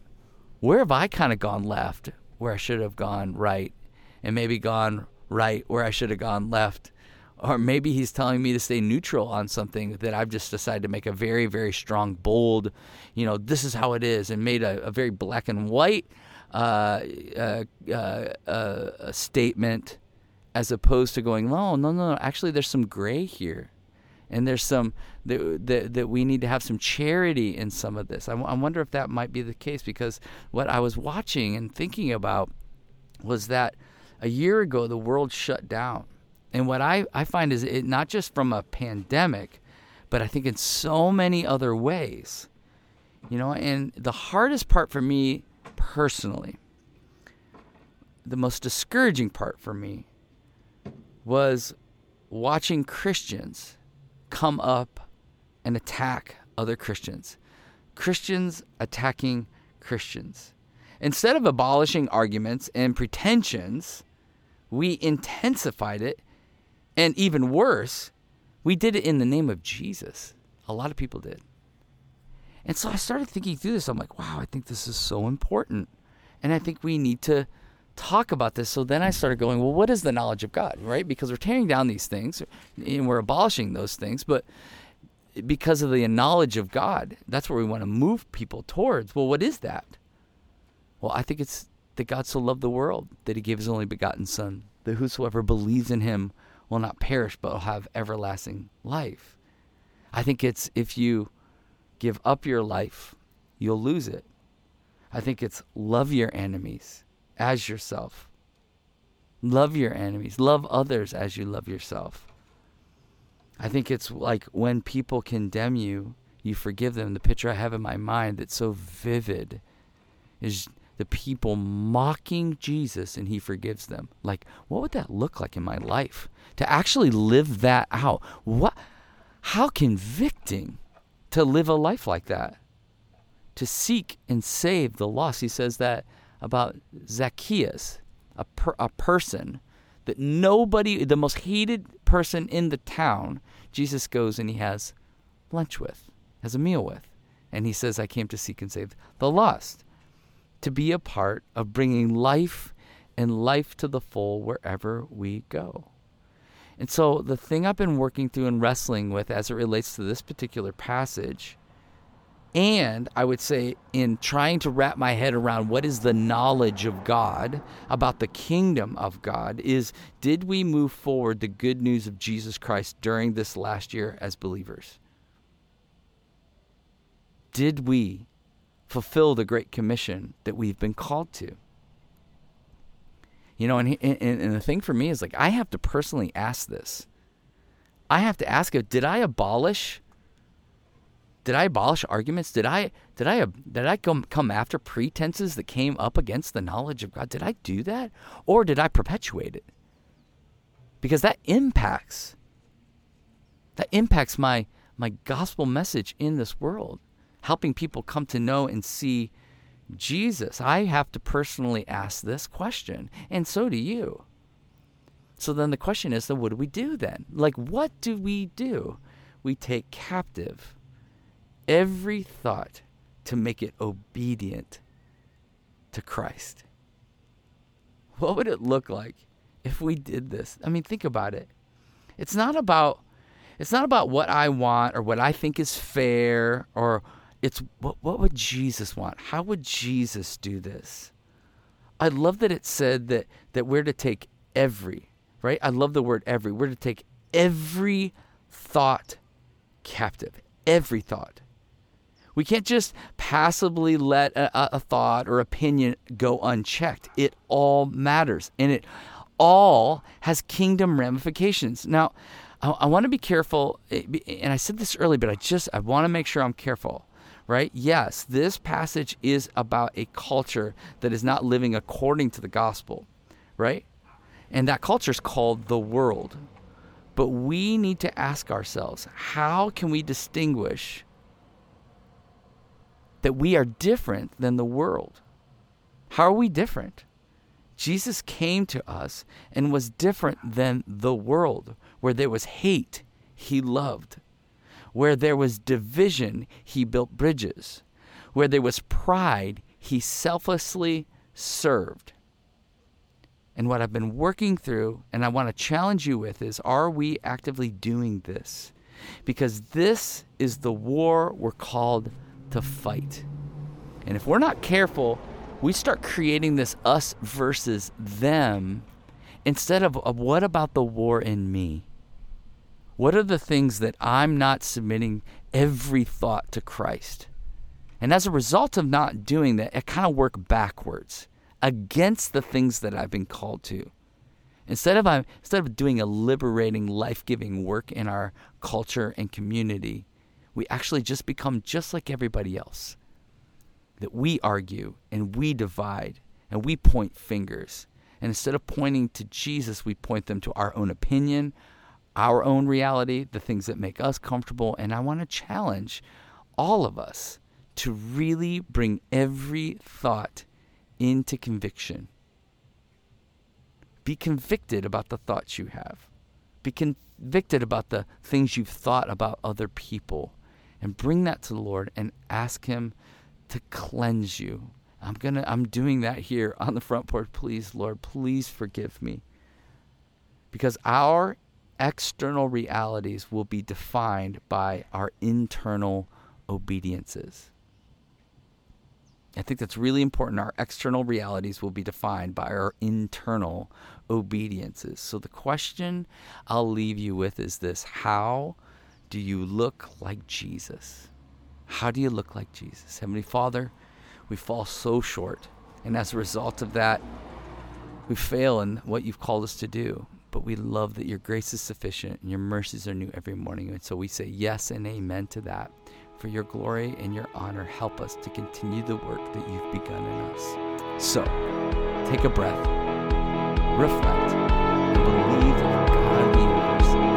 Where 0.60 0.78
have 0.78 0.90
I 0.90 1.08
kind 1.08 1.32
of 1.32 1.38
gone 1.38 1.64
left 1.64 2.10
where 2.38 2.52
I 2.52 2.56
should 2.56 2.80
have 2.80 2.96
gone 2.96 3.34
right? 3.34 3.72
And 4.22 4.34
maybe 4.34 4.58
gone 4.58 5.06
right 5.28 5.64
where 5.68 5.84
I 5.84 5.90
should 5.90 6.10
have 6.10 6.18
gone 6.18 6.50
left? 6.50 6.90
Or 7.38 7.56
maybe 7.56 7.92
he's 7.92 8.12
telling 8.12 8.42
me 8.42 8.52
to 8.52 8.60
stay 8.60 8.80
neutral 8.80 9.28
on 9.28 9.48
something 9.48 9.92
that 10.00 10.12
I've 10.12 10.28
just 10.28 10.50
decided 10.50 10.82
to 10.82 10.88
make 10.88 11.06
a 11.06 11.12
very, 11.12 11.46
very 11.46 11.72
strong, 11.72 12.14
bold, 12.14 12.70
you 13.14 13.24
know, 13.24 13.38
this 13.38 13.64
is 13.64 13.72
how 13.72 13.94
it 13.94 14.04
is, 14.04 14.28
and 14.28 14.44
made 14.44 14.62
a, 14.62 14.82
a 14.82 14.90
very 14.90 15.08
black 15.08 15.48
and 15.48 15.68
white 15.70 16.06
uh, 16.52 17.00
uh, 17.36 17.64
uh, 17.90 18.28
uh 18.46 19.12
statement 19.12 19.98
as 20.54 20.70
opposed 20.70 21.14
to 21.14 21.22
going, 21.22 21.52
oh, 21.52 21.76
no, 21.76 21.92
no, 21.92 22.10
no, 22.10 22.18
actually, 22.20 22.50
there's 22.50 22.68
some 22.68 22.86
gray 22.86 23.24
here. 23.24 23.70
And 24.28 24.46
there's 24.46 24.62
some 24.62 24.94
that, 25.26 25.66
that, 25.66 25.94
that 25.94 26.08
we 26.08 26.24
need 26.24 26.40
to 26.42 26.46
have 26.46 26.62
some 26.62 26.78
charity 26.78 27.56
in 27.56 27.70
some 27.70 27.96
of 27.96 28.06
this. 28.06 28.28
I, 28.28 28.34
I 28.34 28.54
wonder 28.54 28.80
if 28.80 28.92
that 28.92 29.10
might 29.10 29.32
be 29.32 29.42
the 29.42 29.54
case 29.54 29.82
because 29.82 30.20
what 30.52 30.68
I 30.68 30.78
was 30.78 30.96
watching 30.96 31.56
and 31.56 31.74
thinking 31.74 32.12
about 32.12 32.50
was 33.22 33.48
that 33.48 33.74
a 34.20 34.28
year 34.28 34.60
ago 34.60 34.86
the 34.86 34.96
world 34.96 35.32
shut 35.32 35.68
down. 35.68 36.04
And 36.52 36.66
what 36.66 36.80
I, 36.80 37.06
I 37.12 37.24
find 37.24 37.52
is 37.52 37.64
it 37.64 37.84
not 37.84 38.08
just 38.08 38.34
from 38.34 38.52
a 38.52 38.62
pandemic, 38.62 39.60
but 40.10 40.22
I 40.22 40.26
think 40.26 40.46
in 40.46 40.56
so 40.56 41.10
many 41.10 41.44
other 41.44 41.74
ways. 41.74 42.48
You 43.28 43.38
know, 43.38 43.52
and 43.52 43.92
the 43.96 44.12
hardest 44.12 44.68
part 44.68 44.90
for 44.90 45.02
me 45.02 45.44
personally, 45.76 46.56
the 48.24 48.36
most 48.36 48.62
discouraging 48.62 49.30
part 49.30 49.58
for 49.58 49.74
me 49.74 50.06
was 51.24 51.74
watching 52.28 52.84
Christians 52.84 53.76
come 54.30 54.60
up 54.60 55.08
and 55.64 55.76
attack 55.76 56.36
other 56.56 56.76
Christians. 56.76 57.36
Christians 57.94 58.62
attacking 58.78 59.46
Christians. 59.80 60.54
Instead 61.00 61.36
of 61.36 61.46
abolishing 61.46 62.08
arguments 62.08 62.70
and 62.74 62.96
pretensions, 62.96 64.04
we 64.70 64.98
intensified 65.00 66.02
it. 66.02 66.20
And 66.96 67.16
even 67.16 67.50
worse, 67.50 68.10
we 68.62 68.76
did 68.76 68.94
it 68.94 69.04
in 69.04 69.18
the 69.18 69.24
name 69.24 69.48
of 69.48 69.62
Jesus. 69.62 70.34
A 70.68 70.74
lot 70.74 70.90
of 70.90 70.96
people 70.96 71.20
did. 71.20 71.40
And 72.64 72.76
so 72.76 72.90
I 72.90 72.96
started 72.96 73.28
thinking 73.28 73.56
through 73.56 73.72
this. 73.72 73.88
I'm 73.88 73.96
like, 73.96 74.18
wow, 74.18 74.38
I 74.38 74.44
think 74.44 74.66
this 74.66 74.86
is 74.86 74.96
so 74.96 75.26
important. 75.26 75.88
And 76.42 76.52
I 76.52 76.58
think 76.58 76.82
we 76.82 76.98
need 76.98 77.22
to 77.22 77.46
talk 78.00 78.32
about 78.32 78.54
this. 78.54 78.70
So 78.70 78.82
then 78.82 79.02
I 79.02 79.10
started 79.10 79.38
going, 79.38 79.58
well, 79.58 79.74
what 79.74 79.90
is 79.90 80.02
the 80.02 80.10
knowledge 80.10 80.42
of 80.42 80.52
God, 80.52 80.78
right? 80.80 81.06
Because 81.06 81.30
we're 81.30 81.36
tearing 81.36 81.66
down 81.66 81.86
these 81.86 82.06
things 82.06 82.42
and 82.84 83.06
we're 83.06 83.18
abolishing 83.18 83.74
those 83.74 83.94
things, 83.94 84.24
but 84.24 84.44
because 85.46 85.82
of 85.82 85.90
the 85.90 86.06
knowledge 86.08 86.56
of 86.56 86.70
God. 86.70 87.16
That's 87.28 87.48
where 87.48 87.58
we 87.58 87.64
want 87.64 87.82
to 87.82 87.86
move 87.86 88.30
people 88.32 88.64
towards. 88.66 89.14
Well, 89.14 89.28
what 89.28 89.42
is 89.42 89.58
that? 89.58 89.84
Well, 91.00 91.12
I 91.12 91.22
think 91.22 91.40
it's 91.40 91.68
that 91.96 92.06
God 92.06 92.26
so 92.26 92.38
loved 92.40 92.62
the 92.62 92.70
world 92.70 93.08
that 93.26 93.36
he 93.36 93.42
gave 93.42 93.58
his 93.58 93.68
only 93.68 93.84
begotten 93.84 94.26
Son, 94.26 94.64
that 94.84 94.94
whosoever 94.94 95.42
believes 95.42 95.90
in 95.90 96.00
him 96.00 96.32
will 96.68 96.78
not 96.78 97.00
perish 97.00 97.36
but 97.36 97.52
will 97.52 97.60
have 97.60 97.88
everlasting 97.94 98.70
life. 98.82 99.36
I 100.12 100.22
think 100.22 100.42
it's 100.42 100.70
if 100.74 100.96
you 100.96 101.30
give 101.98 102.20
up 102.24 102.46
your 102.46 102.62
life, 102.62 103.14
you'll 103.58 103.80
lose 103.80 104.08
it. 104.08 104.24
I 105.12 105.20
think 105.20 105.42
it's 105.42 105.62
love 105.74 106.12
your 106.12 106.30
enemies 106.32 107.04
as 107.40 107.68
yourself. 107.68 108.28
Love 109.42 109.74
your 109.76 109.94
enemies. 109.94 110.38
Love 110.38 110.66
others 110.66 111.12
as 111.12 111.36
you 111.36 111.44
love 111.44 111.66
yourself. 111.66 112.26
I 113.58 113.68
think 113.68 113.90
it's 113.90 114.10
like 114.10 114.44
when 114.52 114.82
people 114.82 115.22
condemn 115.22 115.76
you, 115.76 116.14
you 116.42 116.54
forgive 116.54 116.94
them. 116.94 117.14
The 117.14 117.20
picture 117.20 117.50
I 117.50 117.54
have 117.54 117.72
in 117.72 117.82
my 117.82 117.96
mind 117.96 118.38
that's 118.38 118.54
so 118.54 118.72
vivid 118.72 119.60
is 120.40 120.68
the 120.98 121.04
people 121.04 121.56
mocking 121.56 122.56
Jesus 122.60 123.16
and 123.16 123.28
he 123.28 123.38
forgives 123.38 123.86
them. 123.86 124.08
Like, 124.22 124.44
what 124.68 124.82
would 124.82 124.92
that 124.92 125.10
look 125.10 125.40
like 125.40 125.56
in 125.56 125.62
my 125.62 125.78
life? 125.78 126.28
To 126.56 126.70
actually 126.70 127.10
live 127.10 127.62
that 127.62 127.88
out. 127.90 128.22
What 128.44 128.74
how 129.42 129.68
convicting 129.68 130.78
to 131.30 131.44
live 131.44 131.68
a 131.68 131.74
life 131.74 132.06
like 132.06 132.26
that. 132.26 132.56
To 133.54 133.66
seek 133.66 134.18
and 134.28 134.44
save 134.44 134.96
the 134.96 135.08
lost. 135.08 135.40
He 135.40 135.48
says 135.48 135.78
that 135.78 136.04
about 136.40 136.76
Zacchaeus, 137.06 137.98
a 138.36 138.44
per, 138.44 138.74
a 138.78 138.88
person 138.88 139.60
that 140.06 140.18
nobody 140.18 141.04
the 141.04 141.16
most 141.16 141.40
hated 141.40 141.86
person 142.04 142.48
in 142.48 142.70
the 142.70 142.78
town, 142.78 143.40
Jesus 143.72 144.06
goes 144.06 144.38
and 144.38 144.50
he 144.50 144.56
has 144.56 144.92
lunch 145.52 145.78
with, 145.78 146.10
has 146.42 146.54
a 146.54 146.58
meal 146.58 146.84
with. 146.84 147.06
And 147.52 147.66
he 147.66 147.72
says, 147.72 147.98
I 147.98 148.06
came 148.06 148.28
to 148.28 148.38
seek 148.38 148.62
and 148.62 148.70
save 148.70 148.94
the 149.18 149.30
lost 149.30 149.84
to 150.60 150.70
be 150.70 150.92
a 150.92 150.98
part 150.98 151.42
of 151.54 151.72
bringing 151.72 152.14
life 152.14 152.74
and 153.16 153.44
life 153.44 153.76
to 153.78 153.88
the 153.88 154.00
full 154.00 154.42
wherever 154.42 155.06
we 155.10 155.42
go. 155.48 155.88
And 156.78 156.90
so, 156.90 157.18
the 157.18 157.36
thing 157.36 157.66
I've 157.66 157.76
been 157.76 157.98
working 157.98 158.30
through 158.30 158.46
and 158.46 158.60
wrestling 158.60 159.10
with 159.10 159.30
as 159.30 159.50
it 159.50 159.54
relates 159.54 159.94
to 159.96 160.02
this 160.02 160.22
particular 160.22 160.72
passage, 160.72 161.58
and 162.54 163.08
I 163.14 163.24
would 163.24 163.40
say 163.40 163.76
in 163.92 164.16
trying 164.18 164.58
to 164.60 164.70
wrap 164.70 164.96
my 164.96 165.12
head 165.12 165.34
around 165.34 165.68
what 165.68 165.84
is 165.84 166.00
the 166.00 166.12
knowledge 166.12 166.84
of 166.84 167.04
God 167.04 167.62
about 167.88 168.18
the 168.18 168.26
kingdom 168.26 168.96
of 168.96 169.22
God, 169.22 169.60
is 169.60 169.92
did 170.20 170.44
we 170.44 170.64
move 170.64 170.92
forward 170.92 171.40
the 171.40 171.48
good 171.48 171.80
news 171.80 172.06
of 172.06 172.18
Jesus 172.18 172.58
Christ 172.58 172.96
during 173.00 173.34
this 173.34 173.56
last 173.56 173.94
year 173.94 174.18
as 174.20 174.34
believers? 174.34 174.98
Did 177.52 177.86
we 177.86 178.26
fulfill 178.90 179.36
the 179.36 179.44
Great 179.44 179.70
Commission 179.70 180.34
that 180.42 180.56
we've 180.56 180.78
been 180.78 180.94
called 180.94 181.32
to. 181.32 181.52
You 183.56 183.68
know, 183.68 183.78
and, 183.78 183.96
and, 184.00 184.20
and 184.20 184.52
the 184.52 184.60
thing 184.60 184.80
for 184.80 184.92
me 184.92 185.10
is 185.10 185.22
like, 185.22 185.34
I 185.38 185.50
have 185.50 185.70
to 185.70 185.78
personally 185.78 186.32
ask 186.34 186.66
this. 186.66 187.06
I 188.08 188.18
have 188.18 188.36
to 188.38 188.48
ask 188.48 188.74
it, 188.74 188.90
did 188.90 189.04
I 189.04 189.18
abolish 189.18 190.02
did 191.44 191.54
I 191.54 191.64
abolish 191.64 192.04
arguments? 192.08 192.52
Did 192.52 192.66
I 192.66 192.90
did 193.16 193.26
I 193.26 193.44
did 193.44 193.86
I 193.86 193.96
come 193.96 194.24
come 194.28 194.50
after 194.50 194.78
pretenses 194.78 195.54
that 195.54 195.66
came 195.66 195.96
up 195.98 196.18
against 196.18 196.52
the 196.52 196.60
knowledge 196.60 197.02
of 197.02 197.12
God? 197.12 197.28
Did 197.28 197.42
I 197.42 197.52
do 197.62 197.82
that, 197.84 198.10
or 198.46 198.64
did 198.64 198.78
I 198.78 198.88
perpetuate 198.88 199.56
it? 199.56 199.64
Because 201.00 201.22
that 201.22 201.38
impacts 201.44 202.36
that 203.76 203.88
impacts 203.92 204.38
my 204.38 204.66
my 204.98 205.10
gospel 205.24 205.64
message 205.64 206.14
in 206.18 206.36
this 206.36 206.60
world 206.60 207.00
helping 207.42 207.72
people 207.72 208.02
come 208.02 208.26
to 208.26 208.38
know 208.38 208.68
and 208.68 208.84
see 208.84 209.30
Jesus? 209.96 210.60
I 210.60 210.84
have 210.84 211.10
to 211.12 211.20
personally 211.20 211.88
ask 211.88 212.20
this 212.22 212.46
question, 212.46 213.08
and 213.30 213.46
so 213.46 213.70
do 213.70 213.78
you. 213.78 214.24
So 215.38 215.54
then 215.54 215.70
the 215.70 215.78
question 215.78 216.12
is, 216.12 216.26
so 216.26 216.34
what 216.34 216.50
do 216.50 216.56
we 216.56 216.66
do 216.66 216.98
then? 216.98 217.24
Like, 217.32 217.56
what 217.56 217.98
do 218.02 218.18
we 218.18 218.46
do? 218.46 218.98
We 219.42 219.54
take 219.54 219.90
captive 219.90 220.74
every 221.70 222.22
thought 222.22 222.82
to 223.24 223.36
make 223.36 223.62
it 223.62 223.72
obedient 223.80 224.80
to 225.92 226.02
Christ. 226.02 226.64
What 228.18 228.36
would 228.36 228.48
it 228.48 228.60
look 228.60 228.90
like 228.90 229.14
if 229.64 229.80
we 229.80 229.94
did 229.94 230.30
this? 230.30 230.58
I 230.64 230.68
mean, 230.68 230.82
think 230.82 231.04
about 231.04 231.32
it. 231.32 231.48
It's 232.18 232.34
not 232.34 232.56
about 232.56 233.00
it's 233.58 233.72
not 233.72 233.84
about 233.84 234.08
what 234.08 234.28
I 234.28 234.48
want 234.48 234.96
or 234.96 235.02
what 235.02 235.20
I 235.20 235.32
think 235.32 235.60
is 235.60 235.76
fair 235.76 236.66
or 236.74 237.02
it's 237.40 237.62
what, 237.78 237.96
what 238.00 238.18
would 238.18 238.34
Jesus 238.34 238.96
want? 238.96 239.20
How 239.20 239.42
would 239.42 239.62
Jesus 239.62 240.36
do 240.36 240.60
this? 240.60 241.12
I 242.00 242.08
love 242.08 242.38
that 242.38 242.50
it 242.50 242.64
said 242.64 243.08
that, 243.08 243.26
that 243.52 243.66
we're 243.66 243.82
to 243.82 243.92
take 243.92 244.28
every, 244.56 245.10
right? 245.42 245.58
I 245.60 245.68
love 245.68 245.92
the 245.92 246.02
word 246.02 246.22
every. 246.26 246.50
We're 246.50 246.68
to 246.68 246.74
take 246.74 247.04
every 247.34 248.14
thought 248.48 249.18
captive, 249.84 250.40
every 250.66 251.02
thought. 251.02 251.42
We 252.40 252.44
can't 252.44 252.64
just 252.64 252.94
passively 253.18 253.98
let 253.98 254.32
a, 254.32 254.76
a, 254.76 254.80
thought 254.80 255.28
or 255.28 255.40
opinion 255.40 255.96
go 256.16 256.38
unchecked. 256.38 257.10
It 257.18 257.36
all 257.48 257.84
matters, 257.84 258.50
and 258.58 258.72
it 258.72 258.86
all 259.36 260.02
has 260.20 260.40
kingdom 260.40 260.98
ramifications. 260.98 261.86
Now, 261.86 262.12
I, 262.62 262.70
I 262.70 262.86
want 262.86 263.04
to 263.04 263.10
be 263.10 263.18
careful, 263.18 263.78
eh, 263.90 264.04
and 264.26 264.54
I 264.54 264.56
said 264.56 264.78
this 264.78 264.96
early, 264.96 265.18
but 265.18 265.28
I 265.28 265.34
just 265.34 265.68
I 265.74 265.80
want 265.80 266.06
to 266.06 266.08
make 266.08 266.26
sure 266.26 266.42
I'm 266.42 266.54
careful 266.54 267.04
right? 267.46 267.70
Yes, 267.74 268.22
this 268.22 268.56
passage 268.56 269.18
is 269.22 269.50
about 269.54 269.90
a 269.94 270.06
culture 270.14 270.74
that 271.00 271.12
is 271.12 271.22
not 271.22 271.44
living 271.44 271.74
according 271.74 272.30
to 272.30 272.40
the 272.40 272.48
gospel, 272.48 273.06
right? 273.58 273.84
And 274.50 274.66
that 274.66 274.80
culture 274.80 275.10
is 275.10 275.20
called 275.20 275.66
the 275.66 275.78
world. 275.78 276.38
But 277.16 277.26
we 277.26 277.76
need 277.76 277.98
to 278.00 278.18
ask 278.18 278.50
ourselves 278.50 279.08
how 279.14 279.68
can 279.68 279.90
we 279.90 280.02
distinguish 280.02 281.04
that 283.22 283.36
we 283.36 283.56
are 283.56 283.64
different 283.64 284.32
than 284.38 284.56
the 284.56 284.64
world? 284.64 285.20
How 286.10 286.24
are 286.24 286.32
we 286.32 286.48
different? 286.48 287.04
Jesus 287.76 288.20
came 288.20 288.66
to 288.66 288.90
us 288.90 289.24
and 289.52 289.72
was 289.72 289.88
different 289.88 290.38
than 290.44 290.84
the 290.86 291.14
world, 291.14 291.76
where 292.00 292.12
there 292.12 292.28
was 292.28 292.44
hate, 292.44 293.02
he 293.34 293.60
loved. 293.60 294.16
Where 294.92 295.16
there 295.16 295.36
was 295.36 295.58
division, 295.58 296.46
he 296.62 296.84
built 296.84 297.12
bridges. 297.12 297.82
Where 298.32 298.48
there 298.48 298.60
was 298.60 298.80
pride, 298.80 299.62
he 299.78 299.98
selflessly 299.98 301.06
served. 301.32 302.12
And 303.56 303.68
what 303.68 303.80
I've 303.80 303.92
been 303.92 304.16
working 304.16 304.56
through, 304.56 305.02
and 305.12 305.24
I 305.24 305.28
want 305.28 305.48
to 305.48 305.52
challenge 305.52 306.06
you 306.06 306.18
with, 306.18 306.42
is 306.42 306.60
are 306.60 306.90
we 306.90 307.18
actively 307.24 307.70
doing 307.70 308.20
this? 308.24 308.72
Because 309.24 309.60
this 309.60 310.24
is 310.38 310.58
the 310.58 310.72
war 310.72 311.32
we're 311.32 311.50
called 311.52 312.10
to 312.50 312.62
fight. 312.62 313.24
And 314.06 314.16
if 314.16 314.26
we're 314.26 314.38
not 314.38 314.62
careful, 314.62 315.18
we 315.60 315.72
start 315.72 316.02
creating 316.02 316.56
this 316.56 316.76
us 316.84 317.14
versus 317.22 317.92
them 317.98 318.82
instead 319.44 319.82
of, 319.82 319.96
of 319.98 320.18
what 320.18 320.42
about 320.42 320.74
the 320.74 320.82
war 320.82 321.20
in 321.20 321.50
me? 321.52 321.84
What 322.96 323.14
are 323.14 323.22
the 323.22 323.38
things 323.38 323.78
that 323.78 323.96
I'm 324.00 324.36
not 324.36 324.62
submitting 324.62 325.22
every 325.54 326.04
thought 326.04 326.50
to 326.52 326.60
Christ? 326.60 327.28
And 328.00 328.12
as 328.12 328.26
a 328.26 328.30
result 328.30 328.76
of 328.76 328.86
not 328.86 329.24
doing 329.24 329.56
that, 329.56 329.76
I 329.76 329.80
kind 329.80 330.06
of 330.06 330.16
work 330.16 330.48
backwards 330.48 331.28
against 331.62 332.32
the 332.32 332.42
things 332.42 332.80
that 332.80 332.94
I've 332.94 333.10
been 333.10 333.26
called 333.26 333.62
to. 333.64 333.90
Instead 334.66 334.96
of 334.96 335.26
instead 335.40 335.60
of 335.60 335.76
doing 335.76 336.00
a 336.00 336.06
liberating, 336.06 336.86
life-giving 336.86 337.64
work 337.64 337.90
in 337.90 338.06
our 338.06 338.32
culture 338.60 339.14
and 339.16 339.32
community, 339.32 340.06
we 340.60 340.66
actually 340.68 341.00
just 341.00 341.24
become 341.24 341.62
just 341.62 341.94
like 341.94 342.10
everybody 342.10 342.54
else. 342.54 342.98
That 344.00 344.14
we 344.14 344.38
argue 344.40 344.92
and 345.10 345.34
we 345.34 345.54
divide 345.54 346.20
and 346.50 346.66
we 346.66 346.76
point 346.76 347.16
fingers. 347.16 347.86
And 348.20 348.28
instead 348.28 348.54
of 348.54 348.66
pointing 348.66 349.08
to 349.14 349.24
Jesus, 349.24 349.86
we 349.86 349.94
point 349.94 350.26
them 350.26 350.38
to 350.42 350.52
our 350.52 350.76
own 350.76 350.90
opinion, 350.90 351.54
our 352.14 352.44
own 352.44 352.66
reality, 352.66 353.24
the 353.24 353.40
things 353.40 353.64
that 353.64 353.78
make 353.78 354.02
us 354.02 354.18
comfortable. 354.18 354.76
And 354.78 354.92
I 354.92 355.00
want 355.00 355.20
to 355.20 355.26
challenge 355.26 356.02
all 356.58 356.84
of 356.84 356.98
us 356.98 357.38
to 357.76 357.92
really 357.92 358.60
bring 358.60 359.00
every 359.10 359.78
thought 359.82 360.44
into 360.98 361.38
conviction. 361.38 362.08
Be 364.04 364.14
convicted 364.14 364.84
about 364.84 365.08
the 365.08 365.16
thoughts 365.16 365.58
you 365.58 365.68
have. 365.68 366.06
Be 366.62 366.70
convicted 366.70 367.62
about 367.62 367.88
the 367.88 368.04
things 368.22 368.58
you've 368.58 368.68
thought 368.68 369.08
about 369.08 369.40
other 369.42 369.66
people. 369.66 370.34
And 370.82 370.96
bring 370.96 371.24
that 371.24 371.42
to 371.42 371.54
the 371.54 371.60
Lord 371.60 371.90
and 371.96 372.12
ask 372.28 372.64
Him 372.64 372.94
to 373.48 373.60
cleanse 373.70 374.40
you. 374.40 374.70
I'm 375.02 375.14
gonna 375.14 375.44
I'm 375.46 375.66
doing 375.66 376.00
that 376.00 376.18
here 376.18 376.54
on 376.58 376.74
the 376.74 376.80
front 376.80 377.06
porch. 377.06 377.28
Please, 377.32 377.74
Lord, 377.74 378.02
please 378.02 378.48
forgive 378.48 379.00
me. 379.00 379.22
Because 380.50 380.76
our 380.84 381.36
external 381.78 382.48
realities 382.48 383.30
will 383.30 383.44
be 383.44 383.62
defined 383.62 384.40
by 384.48 384.84
our 384.92 385.12
internal 385.20 386.08
obediences. 386.48 387.50
I 389.36 389.42
think 389.42 389.60
that's 389.60 389.76
really 389.76 390.02
important. 390.02 390.40
Our 390.40 390.52
external 390.58 391.04
realities 391.04 391.62
will 391.62 391.70
be 391.70 391.84
defined 391.84 392.34
by 392.34 392.48
our 392.48 392.74
internal 392.80 393.70
obediences. 394.10 394.98
So 395.00 395.18
the 395.18 395.28
question 395.28 396.06
I'll 396.48 396.70
leave 396.70 396.98
you 396.98 397.14
with 397.14 397.38
is 397.38 397.58
this 397.58 397.84
How 397.84 398.56
do 399.10 399.18
you 399.18 399.44
look 399.44 399.90
like 400.00 400.26
Jesus? 400.28 401.08
How 401.66 401.90
do 401.90 402.00
you 402.00 402.10
look 402.10 402.36
like 402.36 402.52
Jesus? 402.52 403.00
Heavenly 403.00 403.22
Father, 403.22 403.72
we 404.28 404.36
fall 404.36 404.64
so 404.64 405.00
short. 405.00 405.48
And 405.84 405.96
as 405.96 406.14
a 406.14 406.16
result 406.16 406.62
of 406.62 406.72
that, 406.74 407.02
we 408.08 408.14
fail 408.14 408.60
in 408.60 408.76
what 408.84 409.04
you've 409.04 409.20
called 409.20 409.42
us 409.44 409.56
to 409.56 409.66
do. 409.66 410.06
But 410.30 410.44
we 410.44 410.54
love 410.54 410.94
that 410.94 411.06
your 411.06 411.18
grace 411.18 411.52
is 411.52 411.60
sufficient 411.60 412.20
and 412.22 412.30
your 412.30 412.38
mercies 412.38 412.86
are 412.86 412.94
new 412.94 413.10
every 413.14 413.34
morning. 413.34 413.70
And 413.70 413.82
so 413.82 413.96
we 413.96 414.06
say 414.06 414.26
yes 414.26 414.70
and 414.70 414.86
amen 414.86 415.26
to 415.28 415.40
that. 415.42 415.72
For 416.18 416.28
your 416.28 416.44
glory 416.44 416.94
and 416.98 417.12
your 417.12 417.28
honor, 417.34 417.64
help 417.64 418.00
us 418.00 418.14
to 418.16 418.30
continue 418.30 418.84
the 418.84 418.96
work 418.96 419.32
that 419.32 419.48
you've 419.48 419.72
begun 419.72 420.04
in 420.04 420.20
us. 420.30 421.04
So 421.04 421.24
take 422.08 422.24
a 422.24 422.28
breath, 422.28 422.58
reflect, 423.76 424.34
and 424.34 425.04
believe 425.04 425.56
that 425.56 425.88
God 425.88 426.34
the 426.34 426.40
universe 426.40 427.09